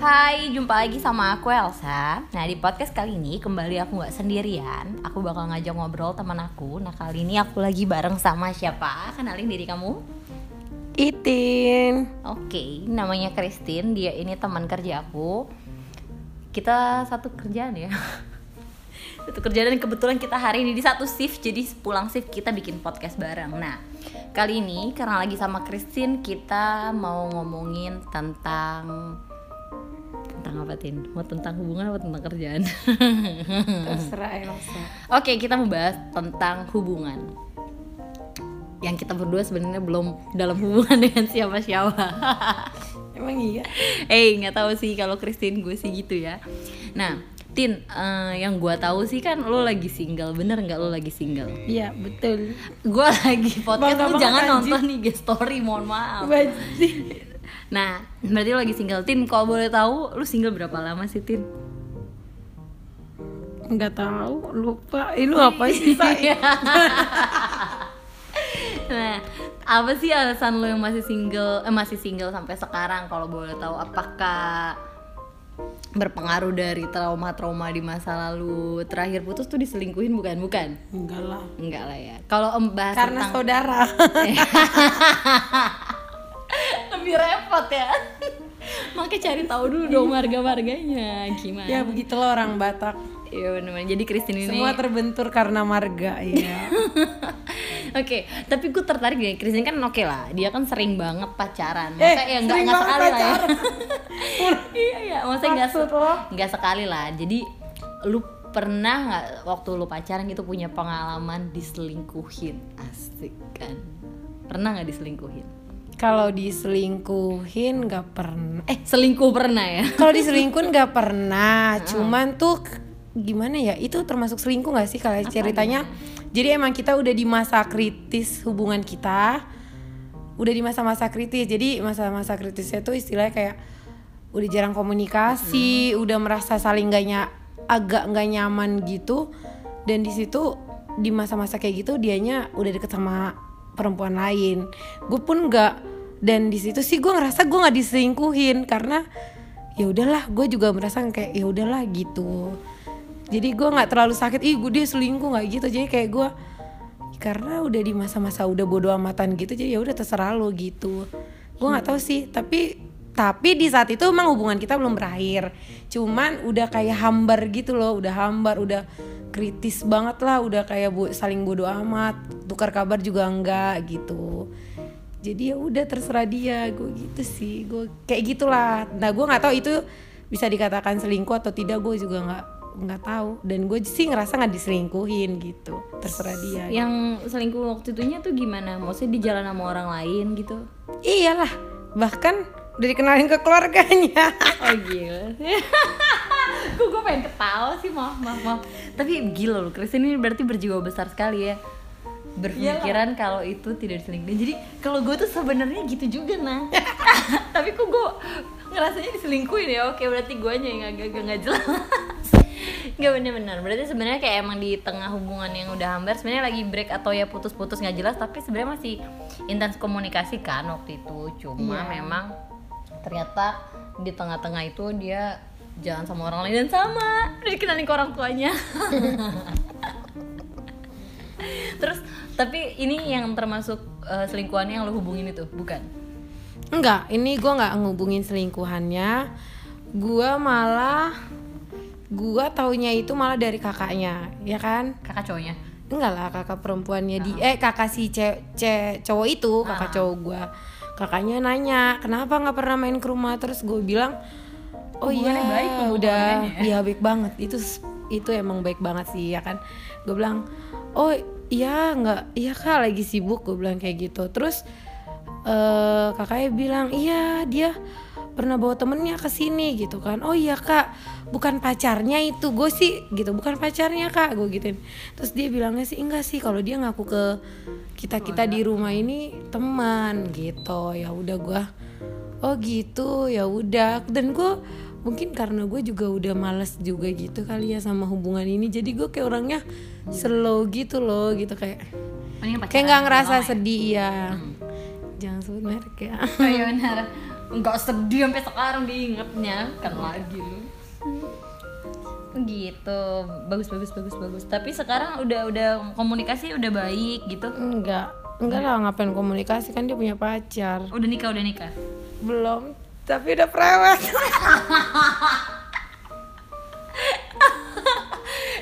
Hai, 0.00 0.48
jumpa 0.48 0.80
lagi 0.80 0.96
sama 0.96 1.36
aku 1.36 1.52
Elsa. 1.52 2.24
Nah 2.24 2.44
di 2.48 2.56
podcast 2.56 2.96
kali 2.96 3.20
ini 3.20 3.36
kembali 3.36 3.84
aku 3.84 4.00
nggak 4.00 4.16
sendirian. 4.16 4.96
Aku 5.04 5.20
bakal 5.20 5.52
ngajak 5.52 5.76
ngobrol 5.76 6.16
teman 6.16 6.40
aku. 6.40 6.80
Nah 6.80 6.96
kali 6.96 7.20
ini 7.20 7.36
aku 7.36 7.60
lagi 7.60 7.84
bareng 7.84 8.16
sama 8.16 8.48
siapa? 8.56 9.12
Kenalin 9.12 9.44
diri 9.44 9.68
kamu. 9.68 10.00
Itin. 10.96 12.08
Oke, 12.24 12.80
namanya 12.88 13.36
Christine. 13.36 13.92
Dia 13.92 14.16
ini 14.16 14.40
teman 14.40 14.64
kerja 14.64 15.04
aku. 15.04 15.52
Kita 16.48 17.04
satu 17.04 17.36
kerjaan 17.36 17.76
ya. 17.76 17.92
satu 19.28 19.36
kerjaan 19.44 19.76
dan 19.76 19.84
kebetulan 19.84 20.16
kita 20.16 20.40
hari 20.40 20.64
ini 20.64 20.72
di 20.72 20.80
satu 20.80 21.04
shift. 21.04 21.44
Jadi 21.44 21.60
pulang 21.76 22.08
shift 22.08 22.32
kita 22.32 22.56
bikin 22.56 22.80
podcast 22.80 23.20
bareng. 23.20 23.52
Nah 23.52 23.76
kali 24.32 24.64
ini 24.64 24.96
karena 24.96 25.20
lagi 25.20 25.36
sama 25.36 25.60
Christine 25.60 26.24
kita 26.24 26.88
mau 26.96 27.28
ngomongin 27.28 28.00
tentang 28.08 28.88
tentang 30.40 30.64
apa 30.64 30.74
tin 30.80 31.04
mau 31.12 31.20
tentang 31.20 31.52
hubungan 31.60 31.92
apa 31.92 32.00
tentang 32.00 32.22
kerjaan 32.24 32.62
Terserah 33.92 34.32
Elsa. 34.40 34.80
oke 35.12 35.36
kita 35.36 35.60
mau 35.60 35.68
bahas 35.68 36.00
tentang 36.16 36.64
hubungan 36.72 37.36
yang 38.80 38.96
kita 38.96 39.12
berdua 39.12 39.44
sebenarnya 39.44 39.84
belum 39.84 40.16
dalam 40.32 40.56
hubungan 40.56 40.96
dengan 41.04 41.28
siapa-siapa 41.28 42.06
Emang 43.12 43.36
iya? 43.36 43.68
eh 44.08 44.32
nggak 44.40 44.56
tahu 44.56 44.72
sih 44.80 44.96
kalau 44.96 45.20
Christine 45.20 45.60
gue 45.60 45.76
sih 45.76 45.92
gitu 45.92 46.16
ya 46.16 46.40
nah 46.96 47.20
Tin, 47.50 47.82
eh, 47.82 48.46
yang 48.46 48.62
gue 48.62 48.74
tahu 48.78 49.02
sih 49.10 49.18
kan 49.18 49.42
lo 49.42 49.66
lagi 49.66 49.90
single, 49.90 50.38
bener 50.38 50.62
nggak 50.62 50.78
lo 50.78 50.86
lagi 50.86 51.10
single? 51.10 51.50
Iya 51.66 51.90
betul. 51.98 52.54
Gue 52.86 53.02
lagi 53.10 53.58
podcast, 53.66 53.98
lo 54.06 54.22
jangan 54.22 54.62
nonton 54.62 54.86
nih 54.86 55.10
story, 55.10 55.58
mohon 55.58 55.90
maaf. 55.90 56.30
Nah, 57.70 58.02
berarti 58.24 58.50
lo 58.50 58.58
lagi 58.58 58.74
single, 58.74 59.06
Tin. 59.06 59.24
Kalau 59.30 59.46
boleh 59.46 59.70
tahu, 59.70 60.14
lo 60.18 60.24
single 60.26 60.54
berapa 60.54 60.74
lama 60.74 61.06
sih, 61.06 61.22
Tin? 61.22 61.46
Nggak 63.70 63.94
tahu, 63.94 64.50
lupa. 64.50 65.14
Eh, 65.14 65.30
lu 65.30 65.38
apa 65.38 65.70
sih? 65.70 65.94
Nah, 68.90 69.22
apa 69.70 69.94
sih 70.02 70.10
alasan 70.10 70.58
lo 70.58 70.66
yang 70.66 70.82
masih 70.82 71.06
single, 71.06 71.62
eh, 71.62 71.70
masih 71.70 71.94
single 71.94 72.34
sampai 72.34 72.58
sekarang? 72.58 73.06
Kalau 73.06 73.30
boleh 73.30 73.54
tahu, 73.54 73.78
apakah 73.78 74.74
berpengaruh 75.94 76.50
dari 76.50 76.90
trauma-trauma 76.90 77.70
di 77.70 77.78
masa 77.78 78.30
lalu? 78.30 78.82
Terakhir 78.90 79.22
putus 79.22 79.46
tuh 79.46 79.62
diselingkuhin 79.62 80.10
bukan? 80.10 80.42
Bukan? 80.42 80.68
Enggak 80.90 81.22
lah. 81.22 81.42
Enggak 81.54 81.84
lah 81.86 81.98
ya. 81.98 82.16
Kalau 82.26 82.50
em 82.58 82.66
bahas 82.74 82.98
Karena 82.98 83.30
tentang 83.30 83.34
saudara. 83.34 83.80
lebih 87.10 87.18
repot 87.18 87.66
ya. 87.74 87.90
Makanya 88.96 89.22
cari 89.26 89.42
tahu 89.50 89.64
dulu 89.66 89.84
dong 89.90 90.08
marga-marganya 90.14 91.26
gimana. 91.34 91.66
ya 91.66 91.82
begitulah 91.82 92.38
orang 92.38 92.54
Batak. 92.54 92.94
Iya 93.30 93.62
benar 93.62 93.86
Jadi 93.86 94.02
Christine 94.10 94.42
ini 94.42 94.50
Semua 94.50 94.74
terbentur 94.74 95.30
karena 95.30 95.62
marga 95.62 96.18
ya. 96.18 96.66
Oke, 98.02 98.26
tapi 98.46 98.70
gue 98.70 98.82
tertarik 98.86 99.18
deh. 99.18 99.34
Christine 99.34 99.66
kan 99.66 99.74
oke 99.82 100.02
lah, 100.06 100.30
dia 100.30 100.54
kan 100.54 100.62
sering 100.62 100.94
banget 100.94 101.26
pacaran. 101.34 101.98
Eh, 101.98 102.14
Masa 102.14 102.22
ya 102.22 102.38
nggak 102.38 102.54
sering 102.54 102.66
nggak 102.66 102.78
banget 102.78 102.86
sekali 102.86 103.10
lah 103.10 103.18
ya. 103.18 103.34
iya 104.86 104.98
iya, 105.02 105.18
masa 105.26 105.44
nggak 105.50 105.70
nggak 106.30 106.50
sekali 106.54 106.84
lah. 106.86 107.06
Jadi 107.18 107.38
lu 108.06 108.22
pernah 108.54 108.96
nggak 109.10 109.26
waktu 109.42 109.68
lu 109.74 109.86
pacaran 109.90 110.26
gitu 110.30 110.46
punya 110.46 110.70
pengalaman 110.70 111.50
diselingkuhin? 111.50 112.62
Asik 112.78 113.34
kan? 113.58 113.74
Pernah 114.46 114.78
nggak 114.78 114.86
diselingkuhin? 114.86 115.59
Kalau 116.00 116.32
diselingkuhin 116.32 117.84
nggak 117.84 118.16
pernah. 118.16 118.64
Eh, 118.64 118.80
selingkuh 118.80 119.28
pernah 119.36 119.68
ya? 119.68 119.84
Kalau 120.00 120.16
diselingkuhin 120.16 120.72
nggak 120.72 120.96
pernah. 120.96 121.76
Cuman 121.84 122.40
tuh 122.40 122.64
gimana 123.12 123.60
ya? 123.60 123.76
Itu 123.76 124.08
termasuk 124.08 124.40
selingkuh 124.40 124.72
nggak 124.72 124.88
sih 124.88 124.96
kalau 124.96 125.20
ceritanya? 125.28 125.84
Jadi 126.32 126.56
emang 126.56 126.72
kita 126.72 126.96
udah 126.96 127.12
di 127.12 127.28
masa 127.28 127.60
kritis 127.68 128.40
hubungan 128.48 128.80
kita. 128.80 129.44
Udah 130.40 130.52
di 130.56 130.64
masa-masa 130.64 131.12
kritis. 131.12 131.44
Jadi 131.44 131.84
masa-masa 131.84 132.32
kritisnya 132.32 132.80
tuh 132.80 132.96
istilahnya 132.96 133.36
kayak 133.36 133.56
udah 134.32 134.48
jarang 134.48 134.72
komunikasi, 134.72 135.92
udah 136.00 136.16
merasa 136.16 136.56
saling 136.56 136.88
gak 136.88 137.04
nya- 137.04 137.32
agak 137.68 138.08
nggak 138.08 138.40
nyaman 138.40 138.80
gitu. 138.88 139.36
Dan 139.84 140.00
di 140.00 140.16
situ 140.16 140.56
di 140.96 141.12
masa-masa 141.12 141.60
kayak 141.60 141.84
gitu 141.84 141.92
dianya 142.00 142.48
udah 142.56 142.72
deket 142.72 142.88
sama 142.88 143.36
perempuan 143.76 144.16
lain. 144.16 144.64
Gue 145.12 145.20
pun 145.20 145.50
nggak 145.50 145.89
dan 146.20 146.52
di 146.52 146.60
situ 146.60 146.84
sih 146.84 147.00
gue 147.00 147.08
ngerasa 147.08 147.48
gue 147.48 147.58
nggak 147.58 147.76
diselingkuhin 147.80 148.68
karena 148.68 149.08
ya 149.80 149.88
udahlah 149.88 150.28
gue 150.28 150.46
juga 150.52 150.68
merasa 150.76 151.00
kayak 151.00 151.32
ya 151.32 151.44
udahlah 151.48 151.80
gitu. 151.88 152.52
Jadi 153.32 153.48
gue 153.56 153.68
nggak 153.72 153.88
terlalu 153.88 154.12
sakit 154.12 154.40
ih 154.44 154.60
gue 154.60 154.70
dia 154.70 154.84
selingkuh 154.84 155.32
nggak 155.32 155.46
gitu. 155.48 155.66
Jadi 155.72 155.86
kayak 155.88 156.08
gue 156.12 156.28
karena 157.20 157.64
udah 157.64 157.80
di 157.80 157.92
masa-masa 157.96 158.44
udah 158.48 158.64
bodo 158.64 158.88
amatan 158.88 159.36
gitu 159.36 159.52
jadi 159.52 159.76
ya 159.76 159.80
udah 159.80 159.96
terserah 159.96 160.36
lo 160.36 160.52
gitu. 160.52 161.08
Gue 161.56 161.68
nggak 161.72 161.88
tahu 161.88 161.96
sih 161.96 162.28
tapi 162.28 162.76
tapi 163.16 163.56
di 163.56 163.66
saat 163.72 163.88
itu 163.88 164.04
emang 164.04 164.28
hubungan 164.36 164.60
kita 164.60 164.76
belum 164.76 164.92
berakhir. 164.92 165.56
Cuman 165.88 166.44
udah 166.44 166.68
kayak 166.68 167.00
hambar 167.00 167.48
gitu 167.48 167.72
loh 167.72 167.96
udah 167.96 168.12
hambar 168.12 168.60
udah 168.60 168.84
kritis 169.32 169.86
banget 169.86 170.20
lah 170.20 170.42
udah 170.44 170.68
kayak 170.68 170.92
saling 171.16 171.46
bodo 171.46 171.64
amat 171.64 172.18
tukar 172.50 172.74
kabar 172.74 172.98
juga 172.98 173.30
enggak 173.30 173.88
gitu 173.88 174.50
jadi 175.20 175.52
ya 175.52 175.56
udah 175.60 175.84
terserah 175.84 176.24
dia. 176.24 176.68
Gue 176.72 176.96
gitu 176.96 177.22
sih. 177.22 177.68
Gue 177.68 177.92
kayak 178.08 178.36
gitulah. 178.36 178.88
Nah 178.96 179.12
gue 179.12 179.24
nggak 179.24 179.42
tahu 179.44 179.54
itu 179.54 179.72
bisa 180.32 180.48
dikatakan 180.48 180.96
selingkuh 180.96 181.36
atau 181.36 181.52
tidak. 181.52 181.84
Gue 181.84 182.00
juga 182.00 182.24
nggak 182.24 182.44
nggak 182.80 183.00
tahu. 183.04 183.30
Dan 183.44 183.68
gue 183.68 183.78
sih 183.84 184.08
ngerasa 184.08 184.40
nggak 184.40 184.52
diselingkuhin 184.56 185.30
gitu. 185.44 185.84
Terserah 186.00 186.36
dia. 186.40 186.64
Yang 186.72 187.24
selingkuh 187.28 187.60
waktu 187.68 187.92
itunya 187.92 188.24
tuh 188.24 188.32
gimana? 188.32 188.80
Maksudnya 188.80 189.12
di 189.12 189.20
jalan 189.20 189.44
sama 189.44 189.62
orang 189.68 189.88
lain 189.92 190.26
gitu? 190.34 190.56
iyalah. 191.00 191.52
Bahkan 191.96 192.34
udah 192.80 192.88
dikenalin 192.88 193.28
ke 193.28 193.38
keluarganya. 193.44 194.32
Oh 194.60 194.76
gila. 194.76 195.40
Kok 196.76 196.86
gue 196.92 197.00
pengen 197.00 197.22
ketawa 197.24 197.72
sih? 197.80 197.88
Maaf 197.88 198.20
maaf 198.20 198.40
maaf. 198.44 198.60
Tapi 198.92 199.32
gila 199.32 199.64
loh 199.64 199.72
Christine 199.72 200.04
ini 200.04 200.20
berarti 200.20 200.44
berjiwa 200.44 200.80
besar 200.84 201.08
sekali 201.08 201.48
ya 201.48 201.56
Berpikiran 202.38 203.18
kalau 203.18 203.42
itu 203.42 203.74
tidak 203.74 204.04
diselingkuhin 204.04 204.38
Jadi 204.38 204.54
kalau 204.78 205.02
gue 205.02 205.14
tuh 205.18 205.26
sebenarnya 205.26 205.82
gitu 205.90 206.22
juga 206.22 206.38
nah. 206.38 206.70
Tapi 207.54 207.74
kok 207.74 207.86
gue 207.86 208.06
ngerasanya 208.70 209.10
diselingkuhin 209.18 209.68
ya? 209.68 209.90
Oke 209.90 210.06
berarti 210.06 210.38
gue 210.38 210.52
yang 210.56 210.86
agak 210.86 211.10
agak 211.10 211.22
nggak 211.26 211.40
jelas. 211.42 211.64
Gak 213.00 213.12
bener-bener. 213.16 213.56
Berarti 213.64 213.88
sebenarnya 213.88 214.20
kayak 214.20 214.36
emang 214.44 214.60
di 214.60 214.76
tengah 214.76 215.08
hubungan 215.10 215.50
yang 215.50 215.72
udah 215.72 215.98
hambar 215.98 216.14
sebenarnya 216.14 216.44
lagi 216.52 216.62
break 216.62 216.92
atau 216.92 217.10
ya 217.10 217.24
putus-putus 217.26 217.80
nggak 217.80 217.96
jelas 217.96 218.14
Tapi 218.14 218.38
sebenarnya 218.44 218.76
masih 218.76 218.94
intens 219.48 219.74
komunikasi 219.80 220.38
kan 220.38 220.68
waktu 220.68 221.00
itu. 221.00 221.32
Cuma 221.42 221.82
Iya. 221.82 222.00
memang 222.00 222.30
ternyata 223.00 223.56
di 223.98 224.12
tengah-tengah 224.12 224.62
itu 224.68 224.92
dia 224.94 225.40
jalan 225.80 226.04
sama 226.04 226.28
orang 226.28 226.46
lain 226.46 226.68
dan 226.68 226.70
sama. 226.70 227.40
Dikenalin 227.42 227.88
ke 227.88 227.92
orang 227.92 228.12
tuanya. 228.12 228.52
Terus 231.80 231.98
tapi 232.40 232.80
ini 232.80 232.96
yang 233.06 233.28
termasuk 233.36 233.76
eh, 234.02 234.24
selingkuhannya 234.24 234.80
yang 234.80 234.88
lo 234.88 234.96
hubungin 234.96 235.28
itu 235.28 235.44
bukan? 235.46 235.84
Enggak 236.72 237.04
ini 237.08 237.36
gue 237.36 237.52
nggak 237.52 237.76
ngehubungin 237.76 238.24
selingkuhannya. 238.24 239.28
Gue 239.92 240.30
malah 240.38 241.12
gue 242.08 242.44
taunya 242.54 242.90
itu 242.90 243.12
malah 243.12 243.36
dari 243.36 243.60
kakaknya 243.60 244.32
ya 244.42 244.56
kan? 244.56 244.96
Kakak 245.04 245.28
cowoknya? 245.28 245.54
Enggak 245.90 246.12
lah 246.14 246.26
kakak 246.30 246.58
perempuannya 246.58 247.18
di 247.18 247.32
eh 247.38 247.58
kakak 247.58 247.90
si 247.90 248.08
ce, 248.08 248.40
ce- 248.54 249.02
cowok 249.02 249.26
itu 249.26 249.52
kakak 249.62 249.90
Ah. 249.90 249.94
cowok 249.94 250.14
gue 250.16 250.42
kakaknya 250.96 251.36
nanya 251.40 251.96
kenapa 251.98 252.38
nggak 252.38 252.56
pernah 252.56 252.76
main 252.78 252.96
ke 252.96 253.08
rumah? 253.10 253.34
Terus 253.36 253.60
gue 253.60 253.82
bilang 253.82 254.14
oh 255.02 255.10
iya 255.10 255.34
baik 255.34 255.72
udah. 255.90 256.24
hubungannya. 256.46 256.62
Iya 256.62 256.76
baik 256.80 257.00
banget. 257.02 257.32
Itu 257.36 257.56
itu 258.10 258.30
emang 258.30 258.62
baik 258.62 258.78
banget 258.78 259.10
sih 259.10 259.34
ya 259.34 259.42
kan? 259.42 259.58
Gue 260.06 260.14
bilang 260.14 260.46
oh 260.94 261.10
iya 261.50 261.92
nggak 261.92 262.38
iya 262.38 262.54
kak 262.54 262.88
lagi 262.88 263.02
sibuk 263.02 263.42
gue 263.42 263.58
bilang 263.58 263.76
kayak 263.82 264.08
gitu. 264.08 264.30
Terus 264.30 264.62
eh 265.44 266.08
kakaknya 266.14 266.50
bilang 266.54 266.86
iya 266.94 267.42
dia 267.44 267.74
pernah 268.30 268.56
bawa 268.56 268.78
temennya 268.78 269.18
ke 269.18 269.28
sini 269.28 269.74
gitu 269.76 269.98
kan. 270.00 270.22
Oh 270.22 270.32
iya 270.32 270.54
kak 270.56 270.94
bukan 271.34 271.58
pacarnya 271.58 272.22
itu 272.22 272.54
gue 272.54 272.70
sih 272.70 273.04
gitu. 273.12 273.34
Bukan 273.34 273.58
pacarnya 273.58 274.08
kak 274.08 274.38
gue 274.38 274.46
gituin. 274.48 274.78
Terus 275.18 275.34
dia 275.34 275.50
bilangnya 275.50 275.84
sih 275.84 275.98
enggak 275.98 276.24
sih 276.24 276.38
kalau 276.38 276.62
dia 276.62 276.78
ngaku 276.78 277.04
ke 277.04 277.24
kita 278.00 278.22
kita 278.24 278.48
di 278.48 278.64
rumah 278.64 278.94
ini 278.94 279.34
teman 279.52 280.30
gitu. 280.32 280.94
Ya 280.96 281.10
udah 281.12 281.36
gue 281.36 281.62
oh 282.40 282.54
gitu 282.56 283.28
ya 283.28 283.44
udah. 283.44 284.06
Dan 284.08 284.32
gue 284.32 284.62
mungkin 285.00 285.32
karena 285.32 285.64
gue 285.64 285.80
juga 285.80 286.12
udah 286.12 286.34
males 286.36 286.76
juga 286.80 287.08
gitu 287.08 287.44
kali 287.48 287.72
ya 287.72 287.80
sama 287.80 288.04
hubungan 288.08 288.44
ini. 288.44 288.68
Jadi 288.68 288.96
gue 288.96 289.08
kayak 289.08 289.26
orangnya 289.26 289.60
slow 290.12 290.68
gitu 290.68 291.00
loh 291.00 291.32
gitu. 291.36 291.56
Kayak 291.56 291.84
pacaran 292.40 292.68
kayak 292.68 292.84
nggak 292.88 293.02
ngerasa 293.04 293.34
ya? 293.36 293.44
sedih 293.44 293.82
ya 293.96 294.12
jangan 295.20 295.40
sebut 295.44 295.62
merek 295.62 295.96
ya. 296.00 296.16
Oh 296.40 296.48
iya 296.48 296.64
benar. 296.72 296.98
nggak 297.50 297.76
sedih 297.82 298.20
sampai 298.30 298.42
sekarang 298.46 298.82
diingetnya 298.86 299.58
kan 299.84 299.94
lagi 300.00 300.40
lu. 300.40 300.58
Gitu. 302.46 303.02
Bagus 303.50 303.68
bagus 303.68 303.90
bagus 303.92 304.14
bagus. 304.16 304.44
Tapi 304.48 304.70
sekarang 304.72 305.20
udah 305.20 305.40
udah 305.52 305.68
komunikasi 305.98 306.56
udah 306.56 306.70
baik 306.72 307.28
gitu? 307.28 307.52
Enggak 307.52 308.16
enggak 308.40 308.64
lah 308.64 308.80
ngapain 308.88 309.12
komunikasi? 309.12 309.76
Kan 309.76 309.84
dia 309.90 309.98
punya 309.98 310.16
pacar. 310.16 310.88
Udah 310.88 311.08
nikah 311.10 311.28
udah 311.34 311.44
nikah? 311.44 311.72
Belum 312.24 312.72
tapi 313.10 313.34
udah 313.34 313.48
prewed 313.50 314.00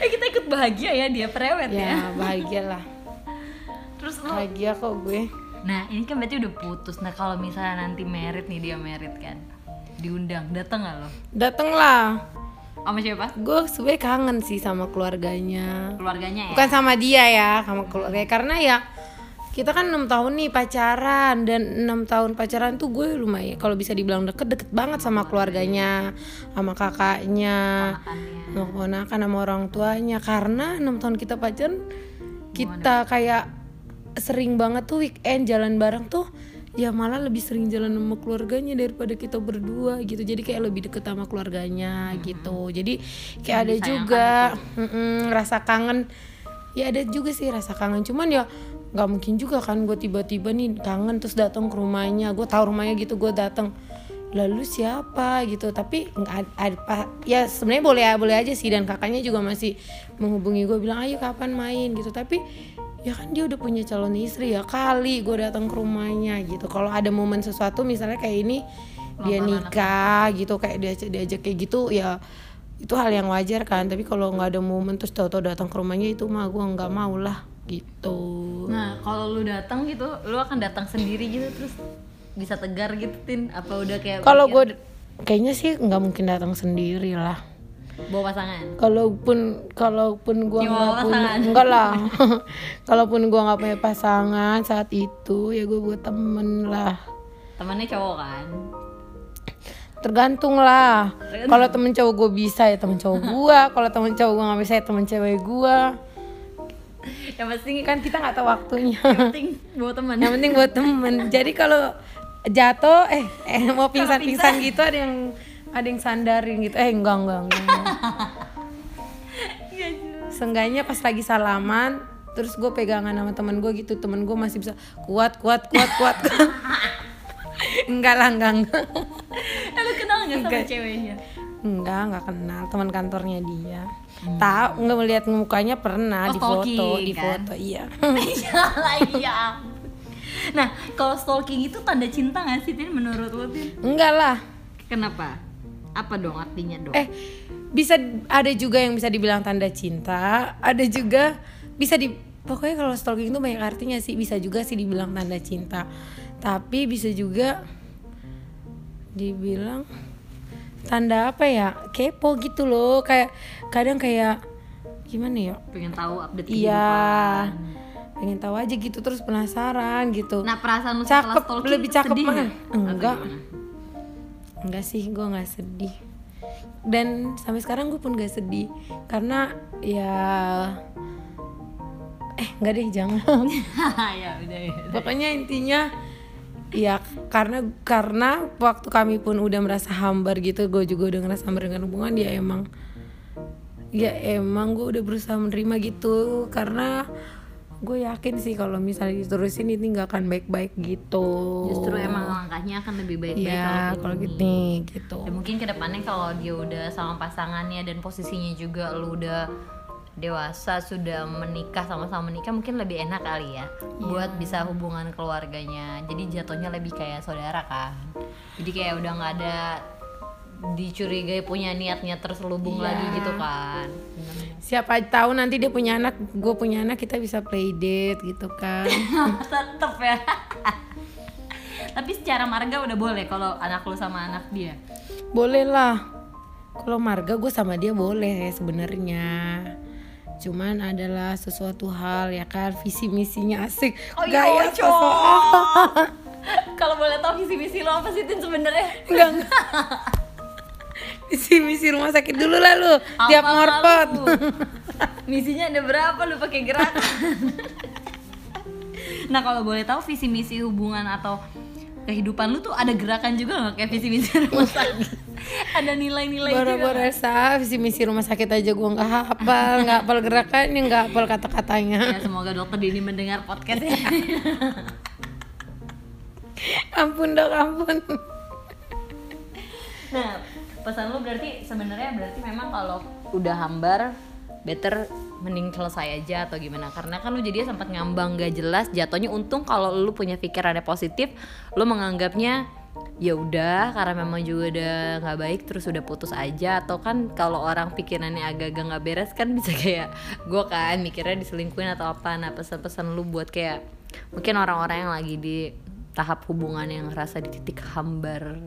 eh 0.01 0.09
kita 0.09 0.25
ikut 0.33 0.45
bahagia 0.49 0.91
ya 0.97 1.07
dia 1.13 1.29
prewed 1.29 1.69
ya, 1.69 1.93
ya. 1.93 2.17
bahagia 2.17 2.63
lah. 2.65 2.83
Terus 3.99 4.23
lo? 4.23 4.31
Bahagia 4.31 4.73
kok 4.79 4.95
gue. 5.05 5.27
Nah 5.67 5.91
ini 5.91 6.07
kan 6.07 6.23
berarti 6.23 6.39
udah 6.39 6.53
putus. 6.55 7.03
Nah 7.03 7.11
kalau 7.13 7.35
misalnya 7.37 7.83
nanti 7.83 8.07
merit 8.07 8.47
nih 8.47 8.61
dia 8.63 8.77
merit 8.79 9.11
kan. 9.19 9.37
Diundang. 9.99 10.55
Datang 10.55 10.87
nggak 10.87 10.97
lo? 11.03 11.09
Dateng 11.35 11.69
lah. 11.75 12.23
Sama 12.79 13.03
siapa? 13.03 13.35
Gue 13.37 13.67
sebenernya 13.67 14.01
kangen 14.01 14.39
sih 14.41 14.63
sama 14.63 14.87
keluarganya. 14.89 15.99
Keluarganya 15.99 16.43
ya? 16.49 16.53
Bukan 16.55 16.69
sama 16.71 16.95
dia 16.95 17.25
ya 17.27 17.51
sama 17.67 17.85
keluarga 17.91 18.23
karena 18.25 18.55
ya 18.63 18.77
kita 19.59 19.75
kan 19.75 19.91
enam 19.91 20.07
tahun 20.07 20.39
nih 20.39 20.55
pacaran 20.55 21.43
dan 21.43 21.83
enam 21.83 22.07
tahun 22.07 22.39
pacaran 22.39 22.79
tuh 22.79 22.95
gue 22.95 23.19
lumayan 23.19 23.59
kalau 23.59 23.75
bisa 23.75 23.91
dibilang 23.91 24.23
deket 24.23 24.55
deket 24.55 24.71
banget 24.71 25.03
sama 25.03 25.27
keluarganya 25.27 26.15
sama 26.55 26.79
kakaknya 26.79 27.59
sama 28.55 28.65
keponakan 28.71 29.19
sama 29.19 29.37
orang 29.43 29.67
tuanya. 29.75 30.23
Karena 30.23 30.79
enam 30.79 31.03
tahun 31.03 31.19
kita 31.19 31.43
pacaran 31.43 31.75
kita 32.55 33.11
kayak 33.11 33.51
sering 34.15 34.55
banget 34.55 34.87
tuh 34.87 35.03
weekend 35.03 35.51
jalan 35.51 35.75
bareng 35.75 36.07
tuh 36.07 36.31
ya 36.79 36.95
malah 36.95 37.19
lebih 37.19 37.43
sering 37.43 37.67
jalan 37.67 37.91
sama 37.99 38.15
keluarganya 38.23 38.79
daripada 38.79 39.19
kita 39.19 39.43
berdua 39.43 39.99
gitu. 40.07 40.23
Jadi 40.23 40.47
kayak 40.47 40.71
lebih 40.71 40.87
deket 40.87 41.03
sama 41.03 41.27
keluarganya 41.27 42.15
gitu. 42.23 42.71
Jadi 42.71 43.03
kayak 43.43 43.59
ada 43.67 43.75
juga 43.83 44.27
mm-mm, 44.79 45.35
rasa 45.35 45.67
kangen. 45.67 46.07
Ya 46.79 46.95
ada 46.95 47.03
juga 47.03 47.35
sih 47.35 47.51
rasa 47.51 47.75
kangen. 47.75 48.07
Cuman 48.07 48.31
ya 48.31 48.47
nggak 48.89 49.09
mungkin 49.09 49.37
juga 49.37 49.61
kan 49.61 49.85
gue 49.85 49.97
tiba-tiba 50.01 50.49
nih 50.49 50.81
kangen 50.81 51.21
terus 51.21 51.37
datang 51.37 51.69
ke 51.69 51.77
rumahnya. 51.77 52.33
Gue 52.33 52.49
tahu 52.49 52.73
rumahnya 52.73 52.97
gitu 52.97 53.21
gue 53.21 53.33
datang. 53.37 53.77
Lalu 54.33 54.65
siapa 54.65 55.45
gitu? 55.49 55.73
Tapi 55.73 56.09
nggak 56.13 56.33
ad- 56.33 56.55
ad- 56.57 56.83
pa- 56.85 57.11
ya 57.29 57.45
sebenarnya 57.49 57.85
boleh 57.85 58.05
boleh 58.17 58.37
aja 58.41 58.53
sih. 58.57 58.73
Dan 58.73 58.89
kakaknya 58.89 59.21
juga 59.21 59.45
masih 59.45 59.77
menghubungi 60.17 60.65
gue 60.65 60.79
bilang 60.81 61.05
ayo 61.05 61.21
kapan 61.21 61.53
main? 61.53 61.93
gitu. 61.93 62.09
Tapi 62.09 62.41
ya 63.05 63.13
kan 63.15 63.31
dia 63.31 63.47
udah 63.47 63.59
punya 63.61 63.87
calon 63.87 64.17
istri 64.19 64.53
ya 64.53 64.67
kali 64.67 65.21
gue 65.21 65.37
datang 65.37 65.69
ke 65.69 65.75
rumahnya 65.77 66.41
gitu. 66.49 66.65
Kalau 66.69 66.89
ada 66.89 67.13
momen 67.13 67.45
sesuatu 67.45 67.85
misalnya 67.85 68.17
kayak 68.17 68.39
ini 68.45 68.59
dia 69.19 69.43
nikah 69.43 70.31
gitu 70.31 70.63
kayak 70.63 70.79
diajak 70.79 71.11
diajak 71.11 71.41
kayak 71.43 71.57
gitu 71.67 71.91
ya 71.91 72.23
itu 72.79 72.95
hal 72.95 73.11
yang 73.13 73.29
wajar 73.29 73.69
kan. 73.69 73.85
Tapi 73.85 74.05
kalau 74.05 74.33
nggak 74.33 74.57
ada 74.57 74.61
momen 74.65 74.97
terus 74.97 75.13
tahu-tahu 75.13 75.45
datang 75.45 75.69
ke 75.69 75.77
rumahnya 75.77 76.09
itu 76.17 76.25
mah 76.25 76.49
gue 76.49 76.65
nggak 76.65 76.91
mau 76.91 77.17
lah 77.21 77.58
gitu. 77.69 78.19
Nah 78.73 78.97
kalau 79.05 79.37
lu 79.37 79.45
datang 79.45 79.85
gitu 79.85 80.09
lu 80.25 80.41
akan 80.41 80.57
datang 80.57 80.89
sendiri 80.89 81.29
gitu 81.29 81.47
terus 81.53 81.75
bisa 82.33 82.57
tegar 82.57 82.97
gitu 82.97 83.15
tin. 83.29 83.53
Apa 83.53 83.85
udah 83.85 84.01
kayak 84.01 84.25
kalau 84.25 84.49
gue 84.49 84.75
kayaknya 85.29 85.53
sih 85.53 85.77
nggak 85.77 86.01
mungkin 86.01 86.25
datang 86.25 86.57
sendiri 86.57 87.13
lah. 87.13 87.39
Bawa 87.99 88.31
pasangan? 88.31 88.79
Kalaupun 88.79 89.39
kalaupun 89.75 90.37
Ya, 90.63 90.71
nggak 90.71 91.03
punya 91.03 91.29
enggak 91.35 91.67
lah. 91.67 91.93
Kalaupun 92.89 93.27
gua 93.27 93.51
nggak 93.51 93.59
punya 93.59 93.77
pasangan 93.83 94.63
saat 94.63 94.87
itu 94.95 95.51
ya 95.51 95.67
gue 95.67 95.83
buat 95.83 95.99
temen 96.07 96.71
lah. 96.71 96.95
Temannya 97.59 97.91
cowok 97.91 98.17
kan? 98.23 98.47
Tergantung 99.99 100.63
lah. 100.63 101.11
Kalau 101.51 101.67
temen 101.67 101.91
cowok 101.91 102.13
gue 102.15 102.31
bisa 102.47 102.71
ya 102.71 102.79
temen 102.79 103.03
cowok 103.03 103.19
gua. 103.35 103.61
Kalau 103.75 103.91
temen 103.91 104.15
cowok 104.15 104.33
gua 104.39 104.45
nggak 104.55 104.61
bisa 104.63 104.73
ya 104.79 104.83
temen 104.87 105.05
cewek 105.05 105.43
gua 105.43 105.99
yang 107.39 107.49
penting 107.55 107.77
kan 107.85 107.99
kita 108.01 108.17
nggak 108.19 108.35
tahu 108.35 108.47
waktunya. 108.47 108.99
Yang 109.01 109.19
penting 109.31 109.47
bawa 109.77 109.93
teman. 109.95 110.15
Yang 110.19 110.33
penting 110.39 110.53
buat 110.55 110.73
temen 110.73 111.15
jadi 111.29 111.51
kalau 111.53 111.81
jatuh 112.49 113.11
eh 113.11 113.27
eh 113.51 113.63
mau 113.75 113.91
pingsan 113.93 114.23
pingsan. 114.23 114.63
gitu 114.63 114.81
ada 114.81 114.99
yang 115.05 115.15
ada 115.75 115.87
yang 115.87 116.01
sandarin 116.01 116.65
gitu. 116.65 116.77
Eh 116.77 116.91
enggak 116.91 117.17
enggak 117.25 117.41
enggak, 117.47 117.61
enggak. 117.63 117.85
Iya, 119.75 119.89
Seenggaknya 120.35 120.83
pas 120.83 120.99
lagi 120.99 121.23
salaman 121.23 122.03
terus 122.35 122.55
gue 122.55 122.71
pegangan 122.71 123.15
sama 123.15 123.33
temen 123.35 123.59
gue 123.63 123.71
gitu. 123.85 123.99
Temen 123.99 124.27
gue 124.27 124.37
masih 124.37 124.59
bisa 124.63 124.73
kuat 125.07 125.39
kuat 125.39 125.67
kuat 125.71 125.91
kuat. 125.99 126.17
Enggak 127.91 128.15
lah 128.15 128.31
enggak 128.31 128.53
enggak. 128.55 128.85
Eh, 129.75 129.83
lu 129.83 129.93
kenal 129.99 130.19
nggak 130.31 130.47
sama 130.47 130.63
ceweknya 130.63 131.17
enggak 131.59 132.01
enggak 132.11 132.25
kenal 132.27 132.63
teman 132.71 132.89
kantornya 132.89 133.39
dia. 133.43 133.83
Tahu 134.19 134.83
nggak 134.83 134.99
melihat 134.99 135.25
mukanya 135.27 135.75
pernah 135.79 136.31
Oh, 136.31 136.35
di 136.35 136.39
foto 136.39 136.63
stalking, 136.63 137.05
di 137.05 137.13
kan? 137.15 137.23
foto 137.23 137.53
iya. 137.55 137.85
Iya 138.15 138.63
iya. 139.15 139.39
Nah 140.55 140.67
kalau 140.95 141.19
stalking 141.19 141.67
itu 141.67 141.83
tanda 141.83 142.07
cinta 142.07 142.43
nggak 142.43 142.63
sih 142.63 142.75
tin 142.75 142.91
menurut 142.91 143.31
lu 143.31 143.47
tin? 143.51 143.75
Enggak 143.83 144.13
lah. 144.15 144.37
Kenapa? 144.87 145.39
Apa 145.93 146.15
dong 146.15 146.39
artinya 146.39 146.79
dong? 146.79 146.95
Eh 146.95 147.11
bisa 147.69 147.99
ada 148.31 148.49
juga 148.55 148.81
yang 148.81 148.97
bisa 148.97 149.13
dibilang 149.13 149.45
tanda 149.45 149.69
cinta 149.69 150.57
ada 150.57 150.85
juga 150.89 151.37
bisa 151.77 152.01
di 152.01 152.09
pokoknya 152.49 152.81
kalau 152.81 152.97
stalking 152.97 153.29
itu 153.29 153.37
banyak 153.37 153.61
artinya 153.61 153.99
sih 154.01 154.17
bisa 154.17 154.41
juga 154.41 154.63
sih 154.65 154.79
dibilang 154.79 155.11
tanda 155.13 155.37
cinta. 155.43 155.85
Tapi 156.39 156.87
bisa 156.87 157.11
juga 157.11 157.67
dibilang 159.13 159.83
tanda 160.87 161.35
apa 161.35 161.45
ya? 161.49 161.75
Kepo 161.91 162.39
gitu 162.39 162.69
loh. 162.69 163.03
Kayak 163.03 163.35
kadang 163.75 163.99
kayak 163.99 164.45
gimana 165.09 165.37
ya? 165.53 165.55
Pengen 165.73 165.93
tahu 165.97 166.21
update 166.21 166.49
iya. 166.53 167.51
pengen 168.19 168.43
tahu 168.43 168.59
aja 168.59 168.75
gitu 168.75 168.99
terus 168.99 169.23
penasaran 169.23 170.11
gitu. 170.11 170.43
Nah 170.43 170.59
perasaan 170.59 170.99
lu 170.99 171.07
cakep 171.07 171.39
stalking 171.39 171.71
lebih 171.71 171.91
cakep 171.95 172.17
sedih 172.19 172.27
nggak? 172.27 172.51
Atau 172.51 172.79
enggak. 172.83 173.17
enggak 174.59 174.85
sih 174.85 175.03
gue 175.07 175.23
nggak 175.23 175.49
sedih. 175.49 175.95
Dan 176.83 177.39
sampai 177.39 177.63
sekarang 177.63 177.95
gue 177.95 178.01
pun 178.03 178.19
gak 178.19 178.31
sedih. 178.31 178.67
Karena 179.07 179.55
ya 179.83 180.15
eh 182.39 182.49
enggak 182.59 182.75
deh 182.75 182.87
jangan. 182.91 183.47
Ya 184.23 184.35
udah 184.43 184.61
ya 184.67 184.73
pokoknya 184.91 185.29
intinya 185.31 185.91
ya 186.75 187.01
karena 187.33 187.65
karena 187.87 188.51
waktu 188.61 188.89
kami 188.93 189.17
pun 189.19 189.41
udah 189.41 189.61
merasa 189.65 189.89
hambar 189.93 190.37
gitu 190.45 190.69
gue 190.69 190.85
juga 190.85 191.17
udah 191.17 191.21
ngerasa 191.25 191.49
hambar 191.49 191.73
dengan 191.73 191.89
hubungan 191.89 192.13
ya 192.17 192.29
emang 192.37 192.69
ya 193.89 194.13
emang 194.37 194.77
gue 194.77 194.97
udah 194.97 195.03
berusaha 195.05 195.37
menerima 195.41 195.75
gitu. 195.81 196.49
Karena 196.53 197.09
gue 197.79 198.03
yakin 198.03 198.43
sih 198.43 198.59
kalau 198.59 198.83
misalnya 198.83 199.23
diterusin 199.23 199.71
ini 199.71 199.95
nggak 199.95 200.11
akan 200.11 200.27
baik-baik 200.27 200.75
gitu. 200.77 201.29
Justru 201.73 201.95
emang 201.95 202.27
langkahnya 202.27 202.83
akan 202.83 202.95
lebih 203.07 203.17
baik-baik 203.23 203.49
ya 203.49 203.95
kalau 203.97 204.15
gitu 204.19 204.37
nih 204.37 204.73
gitu. 204.93 205.19
Ya 205.25 205.33
mungkin 205.33 205.55
ke 205.57 205.67
depannya 205.67 206.03
kalau 206.03 206.35
dia 206.37 206.55
udah 206.59 206.85
sama 206.91 207.17
pasangannya 207.17 207.87
dan 207.87 208.03
posisinya 208.03 208.53
juga 208.59 208.93
lu 208.93 209.15
udah 209.17 209.49
dewasa 210.19 210.83
sudah 210.83 211.25
menikah 211.25 211.87
sama-sama 211.87 212.29
menikah 212.29 212.51
mungkin 212.51 212.75
lebih 212.75 212.99
enak 213.01 213.23
kali 213.23 213.55
ya 213.55 213.67
buat 213.99 214.35
bisa 214.35 214.67
hubungan 214.67 215.15
keluarganya. 215.15 216.03
Jadi 216.05 216.23
jatuhnya 216.35 216.69
lebih 216.69 216.91
kayak 216.93 217.23
saudara 217.23 217.63
kan. 217.65 217.95
Jadi 218.59 218.71
kayak 218.71 218.95
udah 218.99 219.13
nggak 219.15 219.33
ada 219.39 219.57
dicurigai 220.75 221.47
punya 221.47 221.71
niatnya 221.71 222.19
terselubung 222.19 222.83
Iya. 222.83 222.87
lagi 222.91 223.07
gitu 223.15 223.33
kan. 223.39 223.89
Siapa 224.59 224.99
tahu 225.07 225.31
nanti 225.33 225.57
dia 225.57 225.71
punya 225.71 225.97
anak 225.97 226.19
gue 226.35 226.55
punya 226.59 226.83
anak 226.83 226.99
kita 226.99 227.17
bisa 227.17 227.39
play 227.41 227.71
date 227.71 228.19
gitu 228.27 228.51
kan. 228.59 228.91
Tetep 229.55 229.95
ya. 230.03 230.19
Tapi 231.95 232.11
secara 232.11 232.43
marga 232.43 232.83
udah 232.83 232.99
boleh 232.99 233.25
kalau 233.31 233.55
anak 233.59 233.87
lu 233.87 233.95
sama 233.95 234.27
anak 234.27 234.51
dia? 234.51 234.75
Boleh 235.31 235.63
lah. 235.63 236.03
Kalau 236.75 236.99
marga 236.99 237.35
gue 237.35 237.51
sama 237.51 237.75
dia 237.75 237.91
boleh 237.91 238.51
sebenarnya 238.51 239.27
cuman 240.39 240.81
adalah 240.81 241.35
sesuatu 241.35 241.91
hal 241.91 242.31
ya 242.31 242.47
kan? 242.47 242.75
Visi 242.87 243.11
misinya 243.11 243.67
asik. 243.67 243.99
Oh 244.15 244.25
iya, 244.25 244.47
gaya 244.47 244.65
sosok 244.73 245.15
kalau 246.81 246.95
boleh 246.97 247.19
tahu 247.21 247.45
visi 247.45 247.55
misi 247.59 247.79
lo 247.85 247.93
apa 247.93 248.09
sih 248.15 248.25
Tin 248.25 248.41
sebenarnya? 248.41 248.87
Enggak 249.09 249.31
visi 251.29 251.61
misi 251.61 251.93
rumah 251.93 252.09
sakit 252.09 252.35
dulu 252.35 252.57
lah 252.57 252.75
lu. 252.79 252.95
Tiap 253.29 253.45
Apa 253.45 253.53
ngorpot 253.53 254.09
lu? 254.17 254.27
Misinya 255.31 255.69
ada 255.69 255.81
berapa 255.85 256.21
lu 256.25 256.41
pakai 256.41 256.61
gerakan? 256.65 257.05
nah 259.29 259.45
kalau 259.45 259.61
boleh 259.61 259.85
tahu 259.85 260.01
visi 260.09 260.25
misi 260.25 260.65
hubungan 260.65 261.05
atau 261.05 261.37
kehidupan 262.09 262.49
lu 262.49 262.65
tuh 262.65 262.73
ada 262.73 262.97
gerakan 262.97 263.37
juga 263.37 263.61
nggak? 263.61 263.75
Kayak 263.77 263.91
visi 263.93 264.09
misi 264.09 264.31
rumah 264.49 264.65
sakit? 264.65 265.28
ada 265.79 265.93
nilai-nilai 265.97 266.53
baru 266.53 266.77
juga 266.77 266.83
gue 266.85 266.93
rasa 267.09 267.57
visi 267.61 267.77
misi 267.81 268.03
rumah 268.05 268.25
sakit 268.25 268.49
aja 268.49 268.71
gue 268.73 268.89
nggak 268.95 269.11
hafal 269.11 269.73
nggak 269.85 269.99
hafal 270.05 270.19
gerakannya 270.21 270.81
nggak 270.89 271.03
hafal 271.11 271.25
kata 271.25 271.49
katanya 271.49 272.01
Ya 272.17 272.21
semoga 272.21 272.51
dokter 272.53 272.79
Dini 272.79 273.01
mendengar 273.03 273.43
podcast 273.45 273.83
ya. 273.83 273.97
ampun 276.99 277.39
dok 277.39 277.51
ampun. 277.55 277.97
Nah 280.11 280.43
pesan 280.83 281.15
lu 281.15 281.23
berarti 281.23 281.63
sebenarnya 281.63 282.11
berarti 282.19 282.41
memang 282.43 282.69
kalau 282.75 282.99
udah 283.31 283.55
hambar 283.55 284.01
better 284.67 285.07
mending 285.39 285.71
selesai 285.71 286.19
aja 286.23 286.51
atau 286.51 286.59
gimana? 286.59 286.91
Karena 286.91 287.23
kan 287.23 287.31
lu 287.31 287.41
jadinya 287.47 287.71
sempat 287.73 287.89
ngambang 287.95 288.35
gak 288.41 288.59
jelas 288.59 288.91
jatuhnya 288.91 289.31
untung 289.31 289.63
kalau 289.63 289.95
lu 289.95 290.11
punya 290.11 290.35
pikirannya 290.35 290.83
positif 290.83 291.31
lu 291.79 291.87
menganggapnya 291.87 292.67
ya 293.19 293.35
udah 293.35 293.99
karena 293.99 294.15
memang 294.23 294.47
juga 294.47 294.71
udah 294.71 294.97
nggak 295.27 295.39
baik 295.39 295.61
terus 295.67 295.85
udah 295.91 296.03
putus 296.03 296.31
aja. 296.31 296.83
Atau 296.83 297.03
kan 297.03 297.33
kalau 297.35 297.63
orang 297.63 297.93
pikirannya 297.95 298.47
agak-agak 298.47 298.85
nggak 298.95 299.05
beres 299.05 299.31
kan 299.35 299.53
bisa 299.55 299.75
kayak 299.83 300.15
gue 300.47 300.63
kan 300.67 301.03
mikirnya 301.03 301.39
diselingkuhin 301.41 301.95
atau 301.95 302.11
apa. 302.11 302.39
Nah 302.39 302.55
pesan-pesan 302.55 303.15
lu 303.15 303.27
buat 303.27 303.51
kayak 303.51 303.83
mungkin 304.33 304.55
orang-orang 304.57 304.97
yang 305.05 305.13
lagi 305.13 305.35
di 305.37 305.59
tahap 306.17 306.43
hubungan 306.51 306.89
yang 306.91 307.07
ngerasa 307.13 307.39
di 307.45 307.51
titik 307.55 307.79
hambar 307.95 308.59